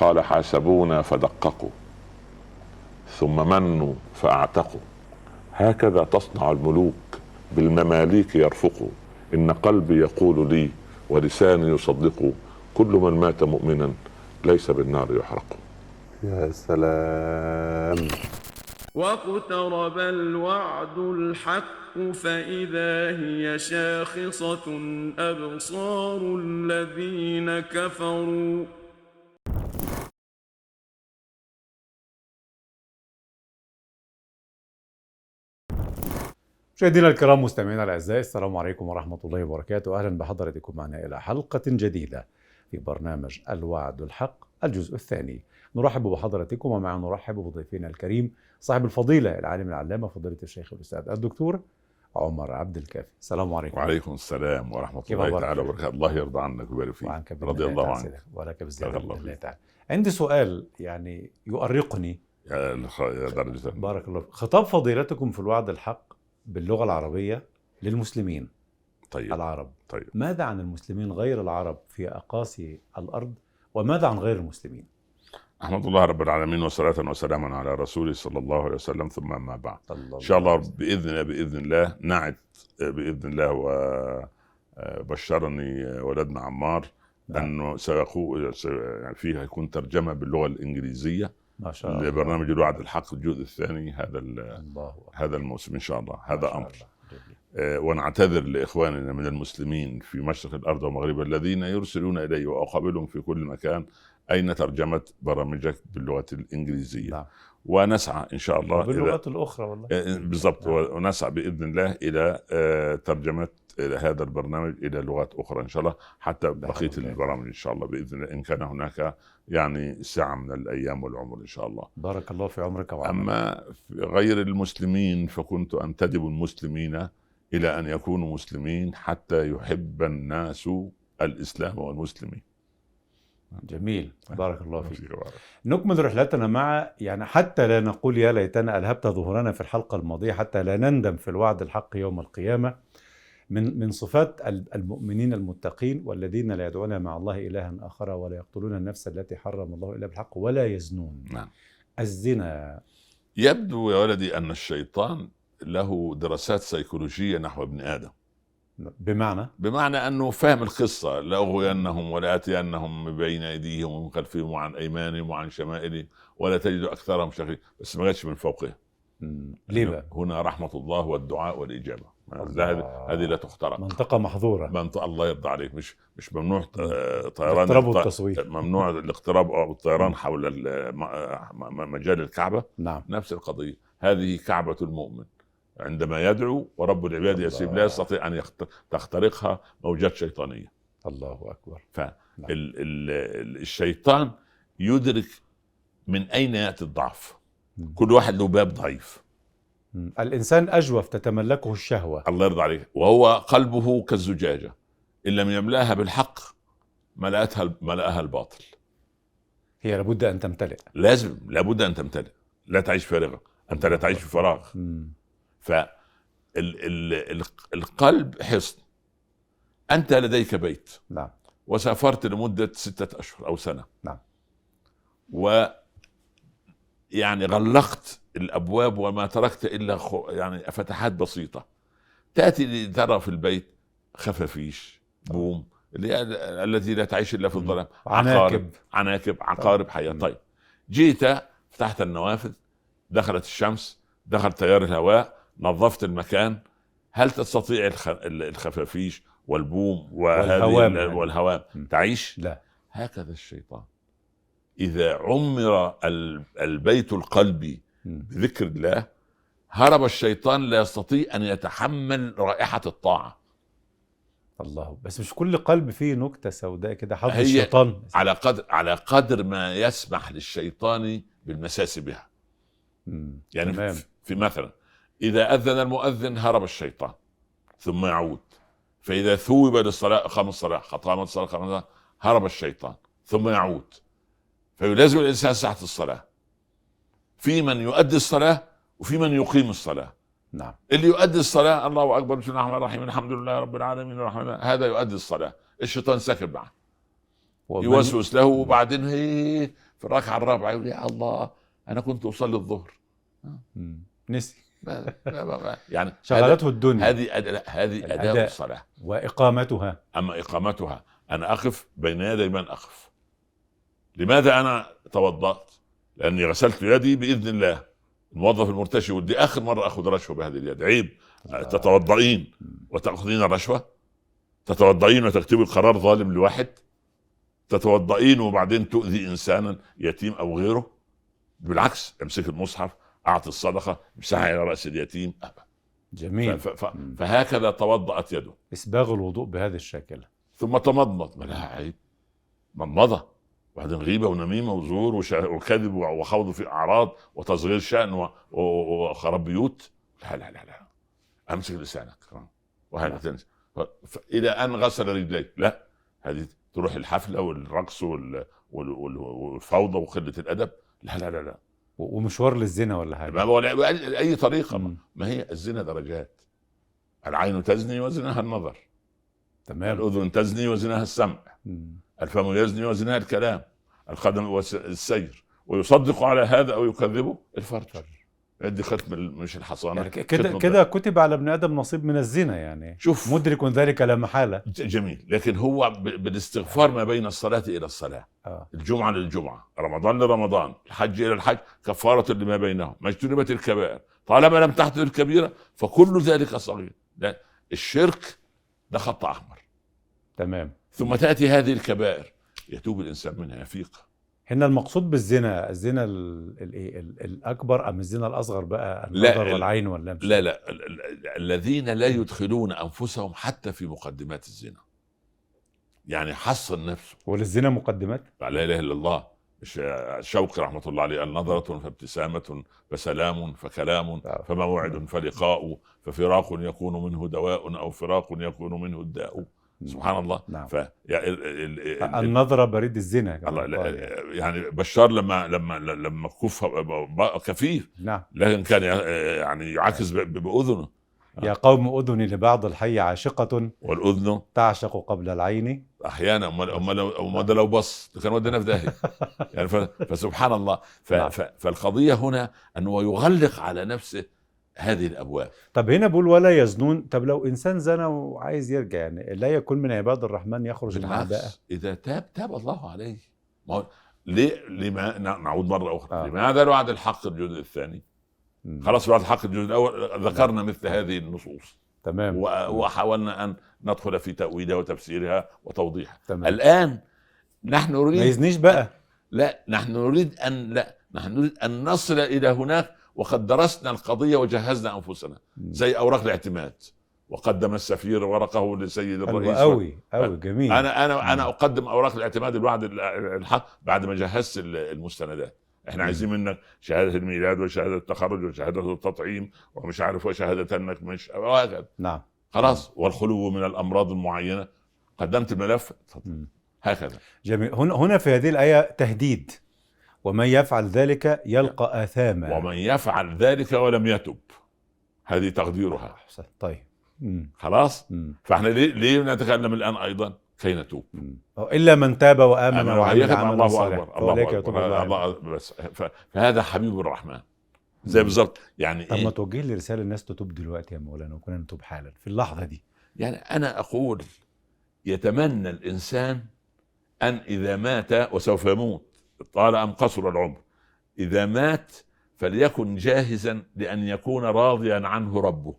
[0.00, 1.70] قال حاسبونا فدققوا
[3.18, 4.80] ثم منوا فأعتقوا.
[5.54, 6.94] هكذا تصنع الملوك
[7.56, 8.88] بالمماليك يرفقوا.
[9.34, 10.70] إن قلبي يقول لي
[11.10, 12.32] ولساني يصدق
[12.74, 13.92] كل من مات مؤمنا
[14.44, 15.56] ليس بالنار يحرق.
[16.22, 18.08] يا سلام.
[18.94, 24.66] واقترب الوعد الحق فإذا هي شاخصة
[25.18, 28.64] أبصار الذين كفروا.
[36.76, 39.98] مشاهدينا الكرام مستمعينا الأعزاء السلام عليكم ورحمة الله وبركاته.
[39.98, 42.26] أهلا بحضراتكم معنا إلى حلقة جديدة
[42.70, 45.42] في برنامج الوعد الحق الجزء الثاني.
[45.76, 51.60] نرحب بحضراتكم ومع نرحب بضيفنا الكريم صاحب الفضيلة العالم العلامة فضيلة الشيخ الأستاذ الدكتور
[52.16, 53.08] عمر عبد الكافي.
[53.20, 53.78] السلام عليكم.
[53.78, 55.88] وعليكم السلام ورحمة الله؟ تعالى وبركاته.
[55.88, 57.08] الله يرضى عنك ويبارك فيك.
[57.08, 58.22] وعنك رضي الله عنك.
[58.34, 59.34] ولك بالزياده بارك الله.
[59.34, 59.56] تعالى.
[59.90, 62.20] عندي سؤال يعني يؤرقني.
[62.50, 62.74] يا
[63.28, 63.68] درجة.
[63.68, 64.24] بارك الله.
[64.30, 66.13] خطاب فضيلتكم في الوعد الحق
[66.46, 67.42] باللغة العربية
[67.82, 68.48] للمسلمين
[69.10, 69.70] طيب العرب.
[69.88, 70.06] طيب.
[70.14, 73.34] ماذا عن المسلمين غير العرب في أقاصي الأرض؟
[73.74, 74.84] وماذا عن غير المسلمين؟
[75.62, 79.78] أحمد الله رب العالمين وصلاة وسلاما على رسوله صلى الله عليه وسلم ثم ما بعد.
[80.14, 82.36] إن شاء الله بإذن الله بإذن الله نعت
[82.80, 83.52] بإذن الله
[85.00, 86.86] وبشرني ولدنا عمار
[87.28, 87.44] نعم.
[87.44, 88.68] أنه سيقو سي-
[89.02, 91.30] يعني فيه هيكون ترجمة باللغة الإنجليزية.
[91.58, 92.08] ما شاء الله.
[92.08, 94.94] لبرنامج الوعد الحق الجزء الثاني هذا ال- الله.
[95.14, 96.18] هذا الموسم إن شاء الله.
[96.26, 96.66] هذا شاء أمر.
[96.66, 96.94] الله.
[97.56, 103.38] آه، ونعتذر لإخواننا من المسلمين في مشرق الأرض ومغربها الذين يرسلون الي وأقابلهم في كل
[103.44, 103.86] مكان
[104.30, 107.24] أين ترجمة برامجك باللغة الإنجليزية؟ نعم.
[107.66, 109.88] ونسعى إن شاء الله باللغات الأخرى والله.
[109.92, 110.66] آه، بالضبط.
[110.66, 110.76] نعم.
[110.76, 113.48] ونسعى بإذن الله إلى آه، ترجمة
[113.80, 116.90] هذا البرنامج إلى لغات أخرى إن شاء الله حتى بقية.
[116.98, 119.16] البرامج إن شاء الله بإذن الله إن كان هناك
[119.48, 121.88] يعني سعه من الأيام والعمر إن شاء الله.
[121.96, 123.10] بارك الله في عمرك وعمرك.
[123.10, 127.08] أما في غير المسلمين فكنت أنتدب المسلمين
[127.54, 130.70] إلى أن يكونوا مسلمين حتى يحب الناس
[131.22, 132.42] الإسلام والمسلمين.
[133.62, 134.12] جميل.
[134.30, 135.10] بارك الله فيك.
[135.64, 140.62] نكمل رحلتنا مع يعني حتى لا نقول يا ليتنا الهبت ظهورنا في الحلقة الماضية حتى
[140.62, 142.74] لا نندم في الوعد الحق يوم القيامة.
[143.50, 148.76] من من صفات ال- المؤمنين المتقين والذين لا يدعون مع الله إلها آخر ولا يقتلون
[148.76, 151.24] النفس التي حرم الله إلا بالحق ولا يزنون.
[151.30, 151.48] نعم.
[151.98, 152.80] الزنا.
[153.36, 155.28] يبدو يا ولدي أن الشيطان
[155.62, 158.10] له دراسات سيكولوجية نحو ابن آدم.
[158.78, 165.50] بمعنى؟ بمعنى أنه فاهم القصة لاغوينهم ولاتينهم من بين أيديهم ومن خلفهم وعن أيمانهم وعن
[165.50, 166.06] شمائلهم
[166.38, 168.74] ولا تجد أكثرهم شاكرين بس ما جاتش من فوقهم.
[169.68, 172.13] ليه بقى؟ هنا رحمة الله والدعاء والإجابة.
[172.32, 173.80] هذه لا تخترق.
[173.80, 174.66] منطقة محظورة.
[174.66, 175.74] منطق الله يرضى عليك.
[175.74, 176.90] مش مش ممنوع طيران
[177.38, 178.48] الاقتراب والتصوير.
[178.48, 180.42] ممنوع الاقتراب أو الطيران حول
[181.90, 182.64] مجال الكعبة.
[182.78, 183.02] نعم.
[183.08, 183.74] نفس القضية.
[184.00, 185.24] هذه كعبة المؤمن.
[185.80, 187.38] عندما يدعو ورب العباد.
[187.38, 188.42] يسيب لا يستطيع أن
[188.90, 190.72] تخترقها موجات شيطانية.
[191.06, 191.82] الله أكبر.
[191.92, 192.14] فال
[194.06, 194.32] نعم.
[194.78, 195.26] يدرك
[196.06, 197.36] من أين يأتي الضعف.
[197.94, 199.23] كل واحد له باب ضعيف.
[199.94, 200.12] مم.
[200.18, 202.24] الإنسان أجوف تتملكه الشهوة.
[202.28, 202.88] الله يرضى عليك.
[202.94, 204.74] وهو قلبه كالزجاجة.
[205.26, 206.38] إن لم يملأها بالحق
[207.16, 208.64] ملأتها ملأها الباطل.
[209.82, 210.76] هي لابد أن تمتلئ.
[210.94, 212.30] لازم لابد أن تمتلئ.
[212.66, 213.40] لا تعيش فارغه
[213.72, 214.68] أنت لا تعيش في فراغ.
[215.60, 215.86] ف ال
[216.56, 217.42] ال ال
[217.74, 218.78] القلب حصن.
[219.90, 220.90] أنت لديك بيت.
[221.10, 221.30] نعم.
[221.66, 223.84] وسافرت لمدة ستة أشهر أو سنة.
[224.02, 224.18] نعم.
[225.32, 225.66] و
[227.10, 231.66] يعني غلقت الأبواب وما تركت إلا خو يعني فتحات بسيطة
[232.34, 233.66] تأتي ترى في البيت
[234.16, 235.00] خفافيش
[235.30, 235.64] بوم
[235.96, 236.22] اللي
[236.64, 238.36] التي لا تعيش إلا في الظلام عناكب.
[238.38, 240.18] عقارب عناكب عقارب حيه مم.
[240.18, 240.36] طيب
[240.90, 241.24] جيت
[241.70, 242.52] فتحت النوافذ
[243.10, 246.58] دخلت الشمس دخل تيار الهواء نظفت المكان
[247.12, 248.08] هل تستطيع الخ...
[248.24, 251.14] الخفافيش والبوم والهوام ال- يعني.
[251.14, 251.60] والهوام.
[251.90, 252.60] تعيش لا
[252.92, 253.82] هكذا الشيطان
[254.80, 257.80] إذا عمر ال- البيت القلبي.
[258.04, 259.06] بذكر الله
[259.70, 263.38] هرب الشيطان لا يستطيع أن يتحمل رائحة الطاعة.
[264.60, 268.02] الله بس مش كل قلب فيه نكتة سوداء كده حظ الشيطان.
[268.14, 272.28] على قدر على قدر ما يسمح للشيطان بالمساس بها.
[273.06, 273.38] مم.
[273.54, 273.96] يعني تمام.
[274.22, 274.70] في, مثلا
[275.22, 277.12] إذا أذن المؤذن هرب الشيطان
[277.78, 278.40] ثم يعود.
[279.00, 281.84] فإذا ثوب للصلاة أقام الصلاة قامت الصلاة
[282.20, 282.94] هرب الشيطان
[283.26, 283.94] ثم يعود.
[284.76, 286.24] فيلازم الإنسان ساعة الصلاة.
[287.44, 288.62] في من يؤدي الصلاة
[288.98, 290.12] وفي من يقيم الصلاة.
[290.52, 290.74] نعم.
[290.92, 294.48] اللي يؤدي الصلاة الله أكبر بسم الله الرحمن الرحيم الحمد لله رب العالمين الرحمن.
[294.48, 295.54] هذا يؤدي الصلاة.
[295.82, 296.72] الشيطان ساكن معه.
[297.70, 299.66] يوسوس له وبعدين هي
[299.98, 301.50] في الركعة الرابعة يقول يا الله
[301.88, 302.90] أنا كنت أصلي الظهر.
[304.28, 304.56] نسي.
[305.88, 307.10] يعني شغلته الدنيا.
[307.10, 308.44] هذه هذه أداء.
[308.44, 308.84] الصلاة.
[309.02, 310.00] وإقامتها.
[310.16, 313.10] أما إقامتها أنا أقف بين يدي من أقف.
[314.16, 315.70] لماذا أنا توضأت؟
[316.16, 317.84] لأني غسلت يدي بإذن الله.
[318.32, 320.82] الموظف المرتشي ودي آخر مرة آخذ رشوة بهذه اليد.
[320.82, 321.10] عيب.
[321.70, 322.52] تتوضئين.
[322.90, 323.84] وتأخذين الرشوة.
[324.66, 326.68] تتوضئين وتكتبي قرار ظالم لواحد.
[327.68, 330.90] تتوضئين وبعدين تؤذي إنسانا يتيم أو غيره.
[331.60, 332.90] بالعكس امسك المصحف
[333.26, 335.34] أعطي الصدقة امسحها إلى رأس اليتيم.
[335.42, 335.64] أبا.
[336.12, 336.58] جميل.
[336.58, 338.54] ف- ف- فهكذا توضأت يده.
[338.72, 340.24] إسباغ الوضوء بهذا الشكل.
[340.56, 341.38] ثم تمضمض.
[341.38, 341.94] ما لها عيب.
[342.74, 343.33] مضمضة.
[343.74, 349.90] وبعدين غيبة ونميمة وزور وكذب وخوض في أعراض وتصغير شأن وخراب بيوت.
[350.22, 350.86] لا لا لا لا.
[351.50, 352.16] أمسك لسانك.
[352.90, 353.46] وهذا تنسى
[354.32, 355.52] إلى أن غسل رجليه.
[355.56, 355.82] لا.
[356.20, 360.70] هذه تروح الحفلة والرقص وال- وال- وال- والفوضى وقله الأدب.
[361.02, 361.56] لا لا لا لا.
[361.98, 364.78] ومشوار للزنا ولا حاجة؟ ما ولا بأي- أي طريقة.
[364.78, 364.96] مم.
[365.16, 366.40] ما هي؟ الزنا درجات.
[367.26, 368.76] العين تزني وزناها النظر.
[369.64, 370.00] تمام.
[370.00, 371.38] الأذن تزني وزناها السمع.
[371.64, 372.03] مم.
[372.22, 373.62] الفم يزني وزناها الكلام.
[374.10, 375.44] القدم وس- السير.
[375.66, 377.84] ويصدق على هذا أو يكذبه الفرج.
[378.60, 382.96] يدي ختم مش الحصانة يعني كده كده كتب على ابن آدم نصيب من الزنا يعني.
[383.00, 383.32] شوف.
[383.32, 384.62] مدرك ذلك لا محالة.
[384.66, 385.26] جميل.
[385.28, 388.26] لكن هو بالاستغفار ما بين الصلاة إلى الصلاة.
[388.46, 388.68] آه.
[388.74, 389.68] الجمعة للجمعة.
[389.78, 390.74] رمضان لرمضان.
[390.86, 391.58] الحج إلى الحج.
[391.86, 392.94] كفارة لما بينهم.
[393.00, 394.00] ما اجتنبت الكبائر.
[394.26, 396.92] طالما لم تحدث الكبيرة فكل ذلك صغير.
[397.18, 397.40] لا
[397.72, 398.38] الشرك
[398.90, 399.58] ده خط أحمر.
[400.36, 400.72] تمام.
[400.94, 402.32] ثم تأتي هذه الكبائر.
[402.68, 404.04] يتوب الإنسان منها يفيق.
[404.46, 409.52] هنا المقصود بالزنا الزنا ال- الايه ال- الأكبر أم الزنا الأصغر بقى لا، النظر ال-
[409.52, 414.80] والعين واللمس؟ لا لا ال- ال- الذين لا يدخلون أنفسهم حتى في مقدمات الزنا.
[416.06, 419.34] يعني حصن نفسه وللزنا مقدمات؟ لا إله إلا الله.
[420.20, 424.44] شوقي رحمة الله عليه قال نظرة فابتسامة فسلام فكلام آه.
[424.48, 429.44] فموعد فلقاء ففراق يكون منه دواء أو فراق يكون منه الداء.
[429.86, 430.40] سبحان الله.
[430.48, 430.66] نعم.
[430.66, 433.86] ف يا ال- ال- ال- ال- النظره بريد الزنا الله
[434.32, 434.70] يعني.
[434.70, 436.64] بشار لما لما لما كف
[437.46, 438.22] كفيف نعم.
[438.34, 438.82] لكن كان
[439.38, 440.88] يعني يعاكس ب- ب- بأذنه.
[441.42, 443.70] يا قوم اذني لبعض الحي عاشقة.
[443.82, 445.86] والأذن؟ تعشق قبل العين.
[446.06, 448.94] أحيانا أمال أمال أمال ده لو بص كان ودينا في داهية.
[449.54, 449.76] يعني ف-
[450.08, 450.78] فسبحان الله.
[451.02, 451.28] ف نعم.
[451.30, 454.24] ف فالقضية هنا أنه يغلق على نفسه
[454.78, 455.50] هذه الأبواب.
[455.74, 457.02] طب هنا بيقول ولا يزنون.
[457.02, 461.94] طب لو إنسان زنى وعايز يرجع يعني لا يكون من عباد الرحمن يخرج بالعكس إذا
[461.94, 463.16] تاب تاب الله عليه.
[463.66, 463.86] ما هو
[464.26, 466.18] ليه لما نع- نعود مرة أخرى.
[466.18, 466.26] آه.
[466.26, 468.02] لماذا وعد الحق الجزء الثاني؟
[468.64, 468.82] مم.
[468.82, 471.78] خلاص وعد الحق الجزء الأول ذكرنا مثل هذه النصوص.
[472.04, 472.36] تمام.
[472.76, 473.54] وحاولنا أن
[473.84, 476.18] ندخل في تأويلها وتفسيرها وتوضيحها.
[476.28, 476.46] تمام.
[476.46, 476.98] الآن
[477.64, 478.88] نحن ما نريد يزنيش بقى.
[479.30, 484.96] لا نحن نريد أن لا نحن نريد أن نصل إلى هناك وقد درسنا القضية وجهزنا
[484.96, 485.38] أنفسنا.
[485.70, 486.74] زي أوراق الاعتماد.
[487.28, 489.58] وقدم السفير ورقه لسيد حلو الرئيس.
[489.58, 490.72] قوي قوي جميل.
[490.72, 491.32] أنا أنا.
[491.32, 493.00] أنا أقدم أوراق الاعتماد الوعد ال-
[493.36, 495.56] الحق بعد ما جهزت ال- المستندات.
[495.88, 496.04] إحنا.
[496.04, 501.86] عايزين منك شهادة الميلاد وشهادة التخرج وشهادة التطعيم ومش عارف وشهاده إنك مش وهكذا.
[501.98, 502.20] نعم.
[502.50, 502.92] خلاص.
[502.96, 504.68] والخلو من الأمراض المعينة.
[505.18, 505.92] قدمت الملف.
[506.82, 507.18] هكذا.
[507.44, 507.74] جميل.
[507.74, 509.50] هنا هنا في هذه الآية تهديد.
[510.24, 512.56] ومن يفعل ذلك يلقى آثاما.
[512.56, 514.36] ومن يفعل ذلك ولم يتب.
[515.24, 516.14] هذه تقديرها.
[516.14, 516.42] أحسن.
[516.60, 516.82] طيب.
[517.20, 517.50] مم.
[517.58, 518.34] خلاص؟ مم.
[518.44, 521.04] فاحنا ليه ليه نتكلم الآن أيضا؟ كي نتوب.
[521.14, 521.36] مم.
[521.58, 524.02] إلا من تاب أما وعمل عملا الله صالحا.
[524.02, 524.18] أكبر.
[524.18, 525.02] الله أكبر.
[525.02, 525.74] الله بس
[526.32, 527.40] فهذا حبيب الرحمن.
[528.04, 528.22] زي.
[528.22, 528.60] بالظبط.
[528.78, 532.10] يعني طب ما إيه؟ توجه لي رسالة الناس تتوب دلوقتي يا مولانا وكنا نتوب حالا
[532.10, 532.82] في اللحظة دي.
[533.16, 534.22] يعني أنا أقول
[535.04, 536.44] يتمنى الإنسان
[537.22, 539.13] أن إذا مات وسوف يموت.
[539.54, 540.60] طال أم قصر العمر.
[541.18, 541.92] إذا مات
[542.36, 545.74] فليكن جاهزا لأن يكون راضيا عنه ربه.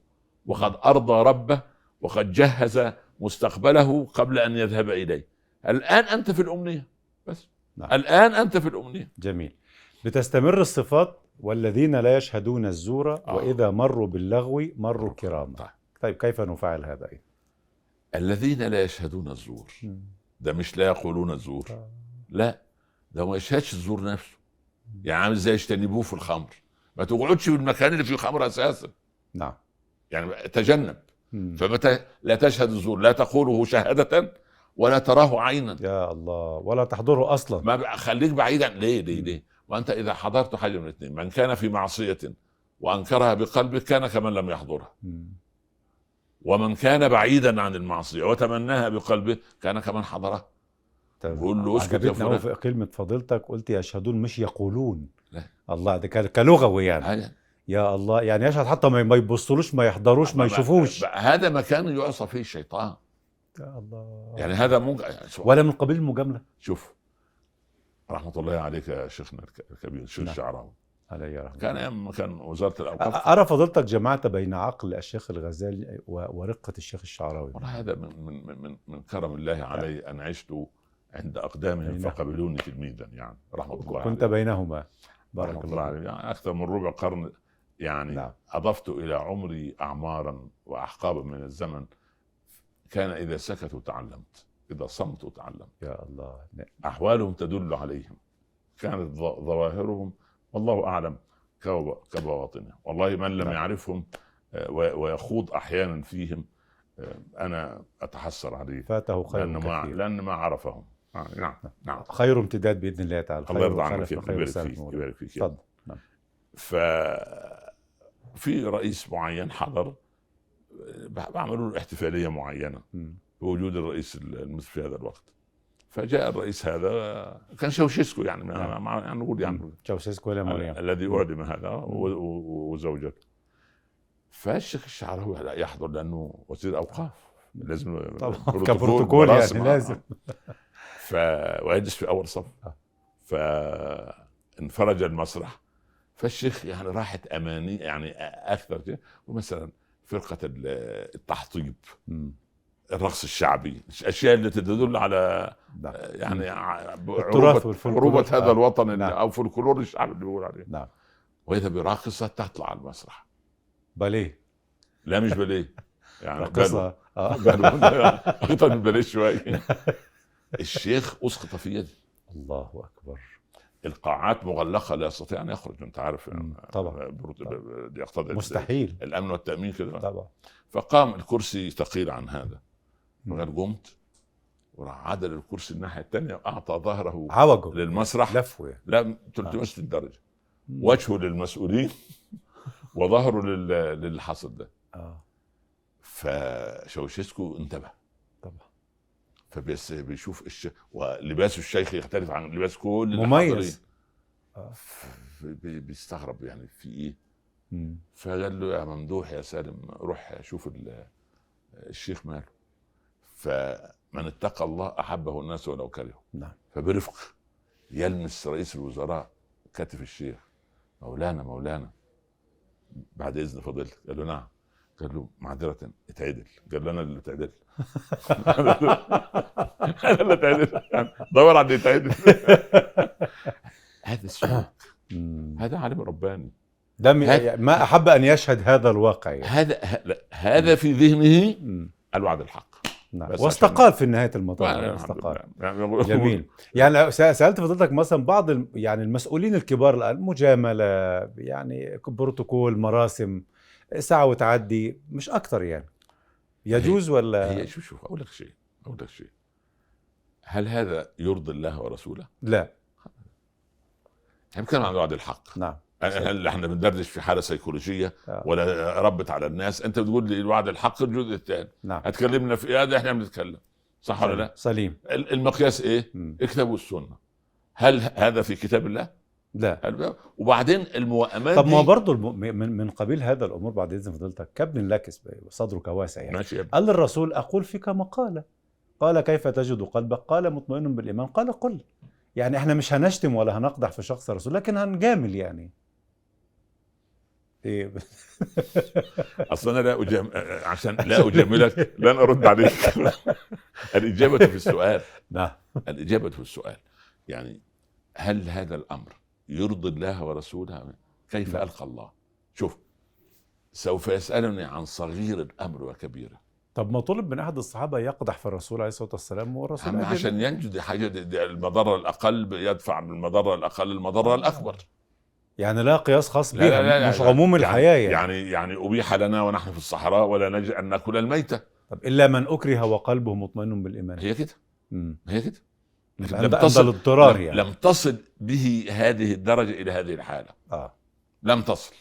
[0.45, 1.61] وقد أرضى ربه
[2.01, 5.27] وقد جهز مستقبله قبل أن يذهب إليه.
[5.67, 6.87] الآن أنت في الأمنية.
[7.27, 7.47] بس.
[7.77, 7.93] نعم.
[7.93, 9.09] الآن أنت في الأمنية.
[9.19, 9.55] جميل.
[10.05, 13.35] بتستمر الصفات والذين لا يشهدون الزور آه.
[13.35, 15.53] وإذا مروا باللغو مروا كراما.
[15.57, 15.69] طيب.
[16.01, 17.23] طيب كيف نفعل هذا؟ أيضا
[18.15, 19.67] الذين لا يشهدون الزور.
[20.39, 21.65] ده مش لا يقولون الزور.
[21.69, 21.89] آه.
[22.29, 22.61] لا.
[23.15, 24.37] ده ما يشهدش الزور نفسه.
[25.03, 26.49] يعني عامل زي يجتنبوه في الخمر.
[26.95, 28.87] ما تقعدش في المكان اللي فيه خمر أساسا.
[29.33, 29.53] نعم.
[30.11, 30.97] يعني تجنب.
[31.31, 34.33] فمتى لا تشهد الزور لا تقوله شهادة
[34.77, 35.77] ولا تراه عينا.
[35.81, 36.57] يا الله.
[36.63, 37.61] ولا تحضره أصلا.
[37.63, 38.69] ما خليك بعيدا.
[38.69, 41.15] ليه؟ ليه؟ ليه؟ وانت إذا حضرت حاجة من الاثنين.
[41.15, 42.17] من كان في معصية
[42.79, 44.95] وأنكرها بقلبه كان كمن لم يحضرها.
[46.41, 50.54] ومن كان بعيدا عن المعصية وتمناها بقلبه كان كمن حضرها.
[51.23, 55.07] بقول له اسكت يا فلان في كلمة فضيلتك قلت يشهدون مش يقولون.
[55.31, 55.43] لا.
[55.69, 57.05] الله ده كلغوي يعني.
[57.05, 57.31] هذا-
[57.67, 61.03] يا الله يعني يشهد حتى ما يبصلوش ما يحضروش ما يشوفوش.
[61.03, 62.93] هذا مكان يعصى فيه الشيطان.
[63.59, 64.33] يا الله.
[64.37, 65.03] يعني هذا ممكن
[65.39, 66.41] ولا من قبيل المجاملة.
[66.59, 66.93] شوف
[68.11, 70.31] رحمة الله عليك يا شيخنا الك- الكبير الشيخ نعم.
[70.31, 70.71] الشعراوي.
[71.11, 73.27] علي رحمة كان كان وزارة الأوقاف.
[73.27, 77.53] أرى فضيلتك جمعت بين عقل الشيخ الغزالي و- ورقة الشيخ الشعراوي.
[77.63, 80.53] هذا من من من- من من كرم الله علي أن عشت
[81.15, 81.99] عند نعم.
[81.99, 84.31] فقبلوني تلميذا يعني رحمة الله كنت عليه.
[84.33, 84.85] بينهما
[85.33, 87.31] بارك الله عليه يعني أكثر من ربع قرن
[87.79, 88.31] يعني نعم.
[88.51, 91.85] أضفت إلى عمري اعمارا واحقابا من الزمن
[92.89, 96.67] كان إذا سكتوا تعلمت إذا صمتوا تعلمت يا الله نعم.
[96.85, 98.17] أحوالهم تدل عليهم
[98.79, 100.13] كانت ظواهرهم
[100.53, 101.17] والله أعلم
[101.61, 103.53] كب- كبواطنهم والله من لم نعم.
[103.53, 104.05] يعرفهم
[104.53, 106.45] آه، ويخوض أحيانا فيهم
[106.99, 111.55] آه، أنا أتحسر عليه فاته خير لأن ما لأن ما عرفهم آه، نعم
[111.85, 114.77] نعم خير امتداد بإذن الله تعالى الله يرضى عنك يبارك فيك.
[114.93, 115.37] يبارك فيك
[115.87, 115.97] نعم.
[116.57, 116.75] ف
[118.35, 119.95] في رئيس معين حضر
[121.09, 122.81] بعملوا له احتفالية معينة.
[123.41, 125.23] بوجود الرئيس المصري في هذا الوقت
[125.89, 128.83] فجاء الرئيس هذا كان شوشيسكو يعني نعم.
[128.83, 129.71] مع يعني نقول يعني مم.
[129.83, 133.27] تشاوسيسكو ولا مريم الذي أعدم هذا و- و- وزوجته
[134.29, 137.11] فالشيخ الشعراوي لا يحضر لأنه وزير أوقاف
[137.55, 139.29] لازم طبعا بروتوكول، كبروتوكول.
[139.29, 139.97] يعني لازم
[141.05, 141.13] ف
[141.63, 142.45] ويجلس في أول صف.
[142.65, 142.75] آه.
[144.57, 145.59] فانفرج المسرح.
[146.15, 148.11] فالشيخ يعني راحت اماني يعني
[148.53, 148.97] أكثر شيء.
[149.27, 149.69] ومثلا
[150.05, 150.67] فرقة ال-
[151.15, 151.73] التحطيب.
[152.93, 153.81] الرقص الشعبي.
[154.01, 155.93] الأشياء التي تدل على نعم.
[156.41, 156.53] يعني
[156.93, 157.87] التراث.
[157.87, 158.51] عروبة هذا آه.
[158.51, 159.11] الوطن نعم.
[159.11, 160.65] أو فولكلور الشعب اللي بيقول عليه.
[160.67, 160.87] نعم.
[161.47, 163.25] وإذا براقصة تطلع على المسرح.
[163.95, 164.39] باليه.
[165.05, 165.73] لا مش باليه.
[166.21, 167.35] يعني راقصه آه.
[167.35, 169.39] أكثر من باليه شوي.
[170.59, 171.95] الشيخ أسقط في يدي
[172.35, 173.19] الله أكبر
[173.85, 176.53] القاعات مغلقة لا يستطيع أن يخرج أنت عارف يعني.
[176.73, 177.11] طبعا.
[177.11, 177.91] طبعا.
[177.95, 180.27] يقتضي مستحيل الأمن والتأمين كده طبعا
[180.69, 182.59] فقام الكرسي ثقيل عن هذا.
[183.29, 183.95] فقال قمت
[184.75, 188.81] وراح عدل الكرسي الناحية الثانية واعطى ظهره عوجه للمسرح لفوه يعني.
[188.85, 190.19] لا 360 درجه.
[190.79, 191.89] وجهه للمسؤولين
[192.95, 195.21] وظهره لل- للي حصل ده آه
[196.01, 197.91] فشوشيسكو انتبه
[199.55, 200.67] فبس بيشوف الش...
[200.91, 203.81] ولباس الشيخ يختلف عن لباس كل مميز.
[204.57, 204.73] آه.
[205.63, 207.15] بيستغرب يعني في إيه.
[207.71, 207.97] مم.
[208.15, 211.07] فقال له يا ممدوح يا سالم روح شوف ال-
[211.73, 212.45] الشيخ ماله.
[213.35, 216.53] فمن اتقى الله أحبه الناس ولو كرهه نعم.
[216.71, 217.17] فبرفق
[217.91, 219.31] يلمس رئيس الوزراء
[219.73, 220.39] كتف الشيخ.
[221.01, 221.89] مولانا مولانا.
[223.15, 224.47] بعد إذن فضيلتك قال له نعم.
[225.01, 225.77] قال له معذرة
[226.09, 226.43] اتعدل.
[226.71, 227.49] قال له أنا اللي اتعدل
[230.03, 230.67] أنا اللي اتعدل
[231.31, 232.11] دور على اللي يتعدل.
[234.03, 234.65] هذا السلوك
[235.11, 235.55] مم.
[235.59, 236.51] هذا عالم رباني.
[236.99, 239.45] ده م- هذا- ما أحب أن يشهد هذا الواقع يعني.
[239.45, 239.77] هذا
[240.31, 241.55] هذا في ذهنه.
[242.15, 242.75] الوعد الحق.
[243.13, 243.31] نعم.
[243.39, 245.37] واستقال في نهاية المطاف الحمد استقال.
[245.59, 246.45] يعني جميل.
[246.75, 250.83] يعني سألت فضيلتك مثلا بعض يعني المسؤولين الكبار الآن مجاملة
[251.37, 253.41] يعني بروتوكول مراسم
[253.99, 255.85] ساعة وتعدي مش أكتر يعني.
[256.65, 258.51] يجوز ولا؟ هي شوف شوف أقول لك شيء
[258.85, 259.29] أقول لك شيء.
[260.43, 262.71] هل هذا يرضي الله ورسوله؟ لا.
[264.51, 265.57] إحنا بنتكلم عن وعد الحق.
[265.57, 265.75] نعم.
[266.01, 268.43] هل إحنا بندردش في حالة سيكولوجية؟ آه.
[268.45, 271.69] ولا ربت على الناس؟ أنت بتقول لي الوعد الحق الجزء الثاني.
[271.83, 272.01] نعم.
[272.05, 273.57] هتكلمنا في هذا إحنا بنتكلم.
[274.01, 274.97] صح ولا لا؟ سليم.
[275.11, 276.37] ال- المقياس إيه؟ مم.
[276.41, 277.17] الكتاب والسنة
[277.73, 279.09] هل هذا في كتاب الله؟
[279.55, 280.15] لا.
[280.37, 282.39] وبعدين الموائمات طب ما برضه الم...
[282.39, 286.37] من من قبيل هذا الأمور بعد إذن فضيلتك كابن لكس صدرك واسع يعني.
[286.37, 286.61] ماشي.
[286.61, 288.43] قال للرسول أقول فيك مقاله
[288.99, 291.27] قال كيف تجد قلبك؟ قال مطمئن بالإيمان.
[291.27, 291.79] قال قل.
[292.35, 295.71] يعني إحنا مش هنشتم ولا هنقدح في شخص الرسول لكن هنجامل يعني.
[297.65, 297.91] إيه؟
[299.53, 300.29] أصلا أنا لا أجام...
[300.65, 302.71] عشان لا أجاملك لن أرد عليك.
[303.95, 305.01] الإجابة في السؤال.
[305.31, 305.51] نعم.
[305.87, 306.77] الإجابة في السؤال.
[307.27, 307.61] يعني
[308.17, 309.15] هل هذا الأمر
[309.49, 310.83] يرضي الله ورسوله.
[311.29, 311.63] كيف لا.
[311.63, 312.09] ألقى الله؟
[312.53, 312.77] شوف
[313.73, 318.79] سوف يسألني عن صغير الأمر وكبيره طب ما طلب من أحد الصحابة يقدح في الرسول
[318.81, 319.95] عليه الصلاة والسلام والرسول.
[319.95, 324.75] عشان ينجو دي حاجة دي دي المضرة الأقل يدفع بالمضره الأقل المضرة الأكبر.
[325.57, 328.87] يعني لا قياس خاص لا بها لا لا مش يعني- عموم الحياة يعني, يعني يعني
[328.87, 331.59] أبيح لنا ونحن في الصحراء ولا نجد أن نأكل الميتة.
[331.89, 334.19] طب إلا من أكره وقلبه مطمئن بالإيمان.
[334.19, 334.53] هي كده.
[335.27, 335.59] هي كده.
[336.19, 337.57] لم تصل- الاضطرار يعني.
[337.57, 340.49] لم تصل به هذه الدرجة إلى هذه الحالة.
[340.71, 340.93] آه.
[341.43, 341.93] لم تصل.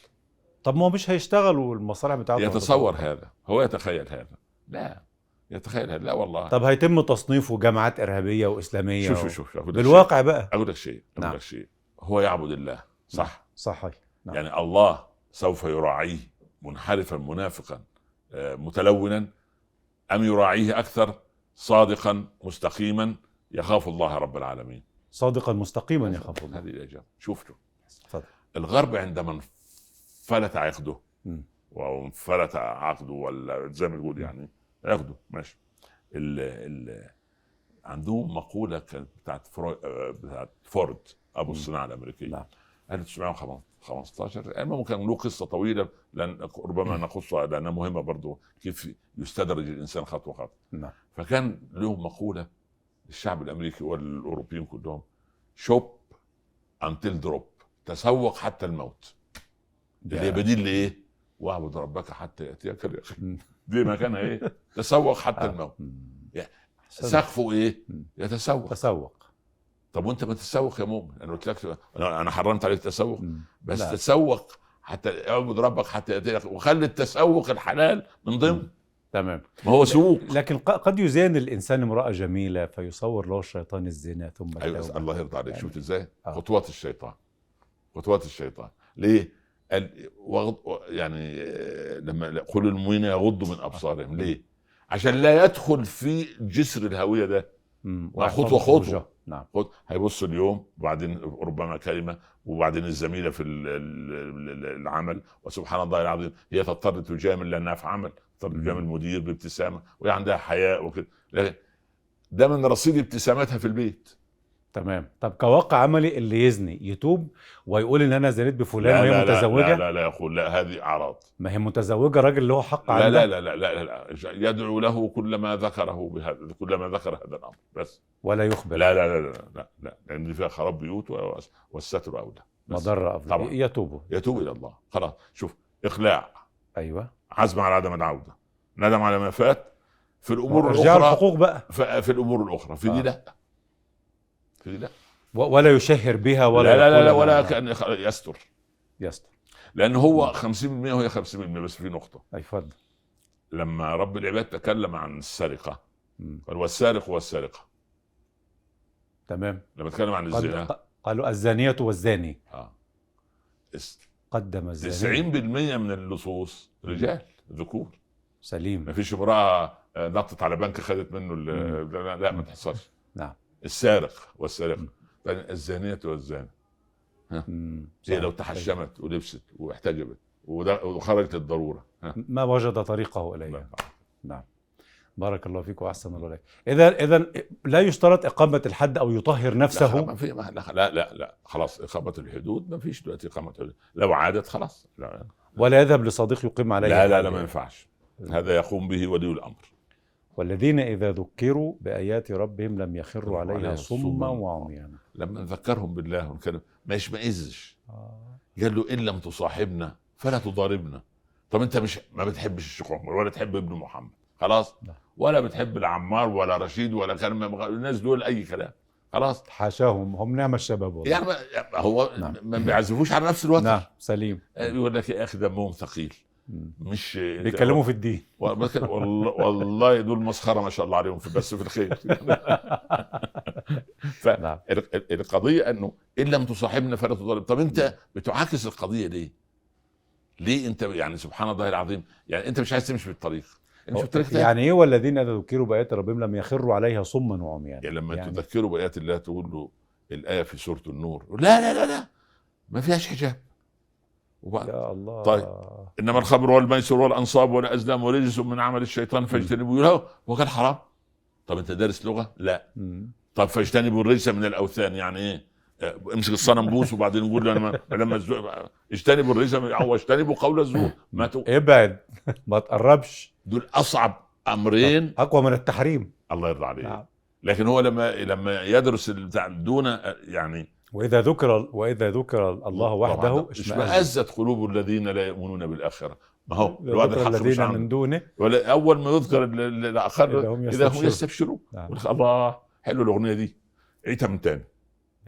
[0.65, 3.31] طب ما هو مش هيشتغلوا المصالح بتاعته يتصور هذا.
[3.47, 4.27] هو يتخيل هذا.
[4.69, 5.03] لا.
[5.51, 6.49] يتخيل لا والله.
[6.49, 9.57] طب هيتم تصنيفه جماعات إرهابية وإسلامية شوف شوف شوف.
[9.57, 10.41] أقول بالواقع بقى.
[10.43, 10.53] شيء.
[10.55, 11.03] أقول لك شيء.
[11.13, 11.35] أقول نعم.
[11.35, 11.67] لك شيء.
[12.01, 13.91] هو يعبد الله صح؟ صحيح.
[14.25, 14.35] نعم.
[14.37, 16.19] يعني الله سوف يراعيه
[16.63, 17.81] منحرفا منافقا
[18.35, 19.27] آه، متلونا
[20.13, 21.15] أم يراعيه أكثر؟
[21.57, 23.15] صادقا مستقيما
[23.51, 24.83] يخاف الله رب العالمين.
[25.11, 26.59] صادقا مستقيما يخاف الله.
[26.59, 27.05] هذه الإجابة.
[27.19, 27.55] شفتوا؟
[28.05, 28.25] اتفضل
[28.57, 31.01] الغرب عندما انفلت عقده.
[31.73, 34.51] وانفلت عقده ولا زي ما تقول يعني
[34.85, 35.15] عقده.
[35.31, 35.59] ماشي.
[36.15, 37.11] ال ال
[37.85, 39.71] عندهم مقولة كانت بتاعت فرو...
[39.71, 41.57] آه، بتاعت فورد أبو مم.
[41.59, 42.27] الصناعة الأمريكية.
[42.27, 42.45] نعم.
[42.91, 50.05] 1915 المهم كان له قصة طويلة لن ربما نقصها لأنها مهمة برضه كيف يستدرج الإنسان
[50.05, 50.57] خطوة خطوة.
[50.73, 50.93] نعم.
[51.15, 52.47] فكان له مقولة
[53.07, 55.03] للشعب الأمريكي والأوروبيين كلهم
[55.57, 55.97] shop
[56.83, 57.47] until drop
[57.87, 59.15] تسوق حتى الموت
[60.07, 61.05] اللي بديل لإيه؟
[61.41, 63.39] واعبد ربك حتى يأتيك اليقين.
[63.69, 65.51] دي مكانها إيه؟ تسوق حتى آه.
[65.51, 65.77] الموت.
[66.35, 66.49] يعني.
[66.89, 67.77] سقفه إيه؟
[68.19, 69.25] يتسوق تسوق
[69.93, 73.21] طب وأنت ما تتسوق يا مؤمن أنا قلت لك أنا حرمت عليك التسوق.
[73.63, 73.93] بس لا.
[73.93, 78.69] تسوق حتى اعبد ربك حتى يأتيك وخلي التسوق الحلال من ضمن
[79.15, 84.49] تمام ما هو سوق لكن قد يزين الإنسان امرأة جميلة فيصور له الشيطان الزنا ثم
[84.49, 84.97] التوبة.
[84.99, 86.33] الله يرضى عليك يعني- شفت إزاي؟ آه.
[86.33, 87.13] خطوات الشيطان
[87.95, 89.29] خطوات الشيطان ليه؟
[89.73, 90.57] ال- وغض
[90.89, 94.43] يعني آه، لما قل المؤمنين يغضوا من أبصارهم ليه؟
[94.91, 97.49] عشان لا يدخل في جسر الهوية ده
[98.19, 98.59] خطوة.
[98.59, 99.03] خروجة.
[99.27, 99.45] نعم
[99.89, 106.33] هيبص اليوم وبعدين ربما كلمة وبعدين الزميلة في ال- ال- ال- العمل وسبحان الله العظيم
[106.53, 108.13] هي تضطر تجامل لأنها في عمل
[108.43, 108.61] مم.
[108.63, 111.55] تجامل المدير بابتسامه وهي عندها حياء وكده لكن
[112.33, 114.09] ده من رصيد ابتساماتها في البيت
[114.73, 117.29] تمام طب كواقع عملي اللي يزني يتوب
[117.67, 120.61] ويقول ان أنا زنيت بفلان لا وهي لا لا, متزوجه لا لا لا يقول لا
[120.61, 124.49] هذه اعراض ما هي متزوجه راجل له حق لا لا لا لا, لا, لا, لا
[124.51, 129.21] يدعو له كلما ذكره بهذا كلما ذكر هذا الامر بس ولا يخبر لا لا لا
[129.21, 131.11] لا لا, لا لأن فيها خراب بيوت
[131.71, 133.53] والستر اولى مضره افضل.
[133.53, 135.55] يتوبوا يتوب إلى الله خلاص شوف
[135.85, 136.44] اقلاع
[136.77, 137.11] أيوه.
[137.31, 138.37] عزم على عدم العوده
[138.77, 139.75] ندم على ما فات.
[140.21, 141.73] في الأمور الاخرى الحقوق بقى.
[142.03, 142.77] في الأمور الأخرى.
[142.77, 143.03] في دي آه.
[143.03, 143.35] لا.
[144.63, 144.89] في دي لا.
[145.35, 148.39] ولا يشهر بها ولا لا لا لا, لا ولا كأن يستر.
[149.01, 149.29] يستر.
[149.75, 152.23] لأن هو 50% وهي 50% بس في نقطة.
[152.35, 152.75] أي اتفضل.
[153.53, 155.81] لما رب العباد تكلم عن السرقة.
[156.49, 157.61] قال والسارق والسارقه
[159.29, 159.63] تمام.
[159.77, 160.81] لما تكلم عن الزنا.
[161.05, 162.41] قالوا الزانية والزاني.
[162.53, 162.73] آه.
[164.31, 166.71] قدم الزاني 90% من اللصوص.
[166.85, 167.99] رجال ذكور.
[168.41, 168.85] سليم.
[168.85, 171.35] ما فيش امرأة آه، نطت على بنك خدت منه.
[171.35, 172.91] لا, لا ما تحصلش.
[173.15, 173.33] نعم.
[173.65, 174.87] السارق والسارقه.
[175.27, 176.49] بعدين الزانية والزاني.
[178.09, 178.21] هي.
[178.21, 181.85] لو تحشمت ولبست واحتجبت وخرجت الضرورة.
[182.17, 183.69] ما وجد طريقه إليها.
[184.25, 184.43] نعم.
[185.17, 186.41] بارك الله فيك وأحسن الله إليك.
[186.69, 187.27] اذا اذا
[187.65, 191.37] لا يشترط إقامة الحد أو يطهر لا نفسه ما في ما لا, لا لا لا.
[191.45, 195.27] خلاص إقامة الحدود ما فيش دلوقتي إقامة حدود لو عادت خلاص لا.
[195.57, 197.23] ولا يذهب لصديق يقيم عليه لا, لا.
[197.23, 197.89] لا ما ينفعش.
[198.31, 199.73] هذا يقوم به ولي الأمر.
[200.37, 204.29] والذين إذا ذكروا بآيات ربهم لم يخروا عليها صما.
[204.29, 204.99] وعميانا.
[205.15, 207.79] لما نذكرهم بالله ونكلم ما يشمئزش.
[207.89, 208.39] آه.
[208.61, 211.03] قال له إن لم تصاحبنا فلا تضاربنا.
[211.51, 214.11] طب أنت مش ما بتحبش الشيخ عمر ولا تحب ابن محمد.
[214.41, 214.95] خلاص؟ لا.
[215.17, 218.71] ولا بتحب العمار ولا رشيد ولا كلمه الناس دول أي كلام.
[219.13, 219.49] خلاص.
[219.49, 221.11] حاشاهم هم نعم الشباب والله.
[221.11, 221.27] يعني
[221.75, 222.35] هو نعم.
[222.43, 223.65] ما بيعزفوش على نفس الوتر.
[223.65, 224.41] نعم سليم.
[224.57, 226.15] يقول لك يا أخي دمهم ثقيل.
[226.81, 228.27] مش بيتكلموا في الدين.
[228.39, 231.99] والله والله دول مسخرة ما شاء الله عليهم في بس في الخير.
[234.41, 234.59] نعم.
[234.69, 239.33] فالقضيه إنه إن لم تصاحبنا فلا تضرب طب أنت بتعاكس القضية ليه؟
[240.41, 243.11] ليه أنت يعني سبحان الله العظيم يعني أنت مش عايز تمشي في
[243.89, 248.15] الطريق يعني, إيه والذين اذا ذكروا بآيات ربهم لم يخروا عليها صما وعميانا يعني لما
[248.15, 249.69] يعني- تذكره بآيات الله تقول له
[250.13, 252.07] الآية في سورة النور لا لا لا لا
[252.69, 253.37] ما فيهاش حجاب
[254.43, 255.49] وبعد يا الله طيب.
[256.01, 260.77] إنما الخمر والميسر والأنصاب والأزلام ورجس من عمل الشيطان فاجتنبوه له هو كان حرام
[261.47, 263.11] طب أنت دارس لغة؟ لا مم.
[263.35, 265.45] طب فاجتنبوا الرجس من الأوثان يعني إيه؟
[266.15, 270.61] امسك الصنم بوس وبعدين نقول له أنا ما- لما الزو- اجتنبوا الرجس أو اجتنبوا قول
[270.61, 270.91] الزور.
[271.13, 271.99] ما تو- ابعد
[272.47, 273.35] ما تقربش.
[273.47, 275.15] دول أصعب أمرين.
[275.19, 276.11] أقوى من التحريم.
[276.33, 277.05] الله يرضى عليه نعم.
[277.43, 279.87] لكن هو لما لما يدرس البتاع دون
[280.29, 286.17] يعني وإذا ذكر وإذا ذكر الله وحده اشمئز اشمئزت قلوب الذين لا يؤمنون بالآخرة.
[286.49, 288.23] ما هو الوعد الحق مش من دونه.
[288.39, 291.59] ولا أول ما يذكر ال- ال- الآخر إذا هم يستبشرون.
[291.73, 291.89] نعم.
[292.07, 293.57] الله حلو الأغنية دي.
[294.07, 294.65] عيدها من تاني.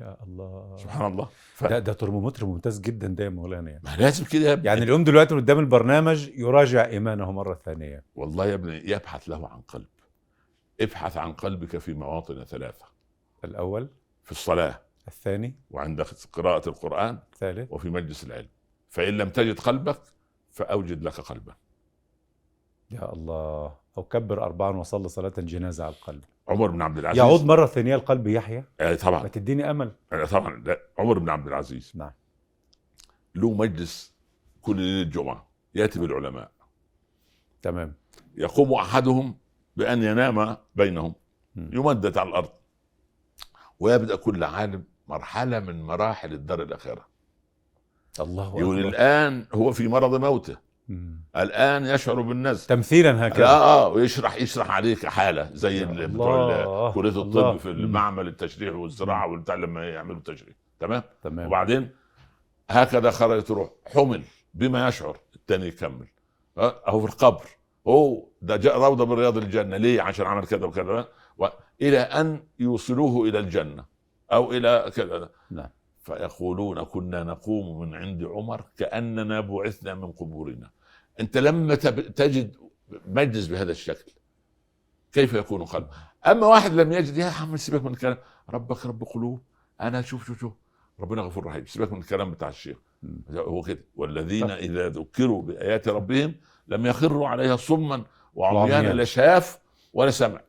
[0.00, 0.76] يا الله.
[0.76, 1.28] سبحان الله.
[1.54, 1.64] ف...
[1.64, 3.82] ده ده ترمومتر ممتاز جدا ده يا مولانا يعني.
[3.84, 4.66] ما لازم كده يا ابني.
[4.66, 8.04] يعني اليوم دلوقتي قدام البرنامج يراجع إيمانه مرة ثانية.
[8.14, 9.86] والله يا ابني يبحث له عن قلب.
[10.80, 12.86] ابحث عن قلبك في مواطن ثلاثة.
[13.44, 13.88] الأول.
[14.22, 14.80] في الصلاة.
[15.08, 15.56] الثاني.
[15.70, 17.18] وعند قراءة القرآن.
[17.32, 17.72] الثالث.
[17.72, 18.48] وفي مجلس العلم.
[18.88, 20.00] فإن لم تجد قلبك
[20.50, 21.54] فأوجد لك قلبا.
[22.90, 23.74] يا الله.
[23.98, 26.24] أو كبر اربعا وصلي صلاة جنازه على القلب.
[26.48, 27.18] عمر بن عبد العزيز.
[27.18, 29.92] يعود مرة ثانية القلب يحيى آه ما طبعا تديني أمل.
[30.12, 30.62] آه طبعا.
[30.64, 31.92] لا عمر بن عبد العزيز.
[31.94, 32.10] نعم.
[33.34, 34.14] له مجلس
[34.62, 36.50] كل ليله جمعه يأتي بالعلماء.
[37.62, 37.94] تمام.
[38.36, 39.38] يقوم أحدهم
[39.76, 41.14] بأن ينام بينهم.
[41.56, 42.50] يمدد على الأرض
[43.80, 47.06] ويبدأ كل عالم مرحلة من مراحل الدار الاخره
[48.20, 50.56] الله يقول الآن هو في مرض موته.
[50.88, 51.20] مم.
[51.36, 53.46] الآن يشعر بالنزع تمثيلا هكذا.
[53.46, 57.56] آه آه ويشرح يشرح عليك حالة زي بتوع كلية الطب الله.
[57.56, 57.70] في.
[57.70, 61.46] المعمل التشريح والزراعة والبتاع لما يعملوا تشريح تمام؟ تمام.
[61.46, 61.90] وبعدين
[62.70, 64.22] هكذا خرجت روح حمل
[64.54, 66.06] بما يشعر الثاني يكمل.
[66.58, 67.44] أهو في القبر.
[67.88, 69.76] هو ده جاء روضة من رياض الجنة.
[69.76, 71.08] ليه؟ عشان عمل كذا وكذا.
[71.82, 73.84] إلى أن يوصلوه إلى الجنة.
[74.32, 75.28] أو إلى كذا.
[75.50, 75.68] نعم.
[76.06, 80.70] فيقولون كنا نقوم من عند عمر كأننا بعثنا من قبورنا.
[81.20, 82.56] أنت لما تجد
[83.06, 84.12] مجلس بهذا الشكل
[85.12, 85.86] كيف يكون قلب
[86.26, 88.18] أما واحد لم يجد يا عم سيبك من الكلام.
[88.50, 89.42] ربك رب قلوب
[89.80, 90.52] أنا شوف شوف شوف.
[91.00, 91.66] ربنا غفور رحيم.
[91.66, 92.76] سيبك من الكلام بتاع الشيخ.
[93.30, 93.84] هو كده.
[93.96, 94.50] والذين طب.
[94.50, 96.34] إذا ذكروا بآيات ربهم
[96.68, 98.92] لم يخروا عليها صما وعميانا.
[98.92, 99.58] لا شاف
[99.92, 100.40] ولا سمع.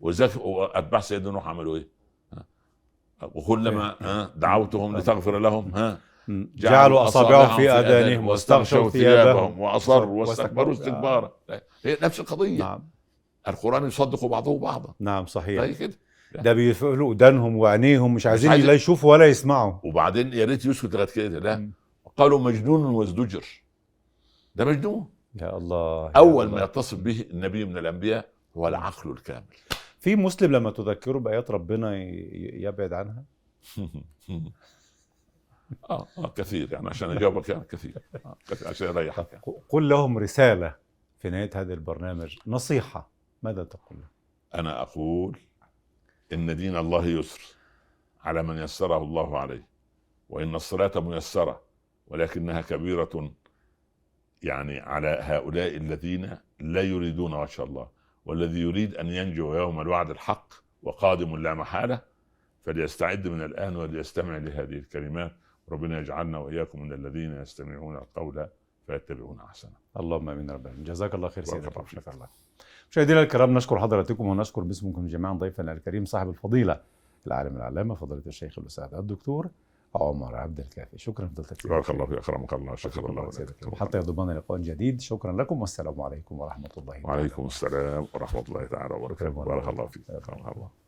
[0.00, 1.93] وذاك سيدنا نوح عملوا إيه؟
[3.22, 5.98] وكلما ها دعوتهم لتغفر لهم ها.
[6.56, 9.60] جعلوا أصابعهم في أذانهم واستغشوا ثيابهم.
[9.60, 10.72] وأصروا واستكبروا.
[10.72, 11.32] استكبارا.
[11.84, 12.58] هي نفس القضية.
[12.58, 12.88] نعم.
[13.48, 14.94] القرآن يصدق بعضه بعضا.
[15.00, 15.94] نعم زي صحيح كده.
[16.34, 19.72] ده بيقفلوا ودانهم وعينيهم مش عايزين عايز- لا يشوفوا ولا يسمعوا.
[19.84, 21.70] وبعدين يا ريت يسكت لغاية كده لا.
[22.16, 23.44] قالوا مجنون وازدجر.
[24.54, 25.06] ده مجنون.
[25.42, 26.58] يا الله يا أول الله.
[26.58, 29.44] ما يتصف به النبي من الأنبياء هو العقل الكامل.
[30.04, 31.96] في مسلم لما تذكره بآيات ربنا
[32.54, 33.24] يبعد عنها
[35.90, 37.94] آه آه كثير يعني عشان أجاوبك يعني كثير
[38.66, 39.44] عشان يريحك يعني.
[39.68, 40.76] قل لهم رسالة
[41.18, 43.10] في نهاية هذا البرنامج نصيحة
[43.42, 44.08] ماذا تقول لهم؟
[44.54, 45.38] أنا أقول
[46.32, 47.40] إن دين الله يسر
[48.24, 49.68] على من يسره الله عليه
[50.28, 51.62] وإن الصلاه ميسرة
[52.06, 53.32] ولكنها كبيرة
[54.42, 57.88] يعني على هؤلاء الذين لا يريدون وجه الله
[58.26, 62.00] والذي يريد أن ينجو يوم الوعد الحق وقادم لا محالة
[62.64, 65.32] فليستعد من الآن وليستمع لهذه الكلمات.
[65.72, 68.46] ربنا يجعلنا وإياكم من الذين يستمعون القول
[68.86, 69.72] فيتبعون أحسنه.
[70.00, 70.84] اللهم آمين رب العالمين.
[70.84, 71.88] جزاك الله خير الله فيك.
[71.88, 72.28] شكرا لك
[72.90, 76.80] مشاهدينا الكرام نشكر حضراتكم ونشكر باسمكم جميعا ضيفنا الكريم صاحب الفضيلة
[77.26, 79.48] العالم العلامة فضيلة الشيخ الأستاذ الدكتور
[79.94, 80.98] عمر عبد الكافي.
[80.98, 85.00] شكرا فضيلتك بارك الله فيك أكرمك الله شكرا الله لك حتى يضمن لقاء جديد.
[85.00, 89.44] شكرا لكم والسلام عليكم ورحمة الله وعليكم السلام ورحمة الله تعالى وبركاته.
[89.44, 90.02] بارك الله فيك.
[90.08, 90.83] الله.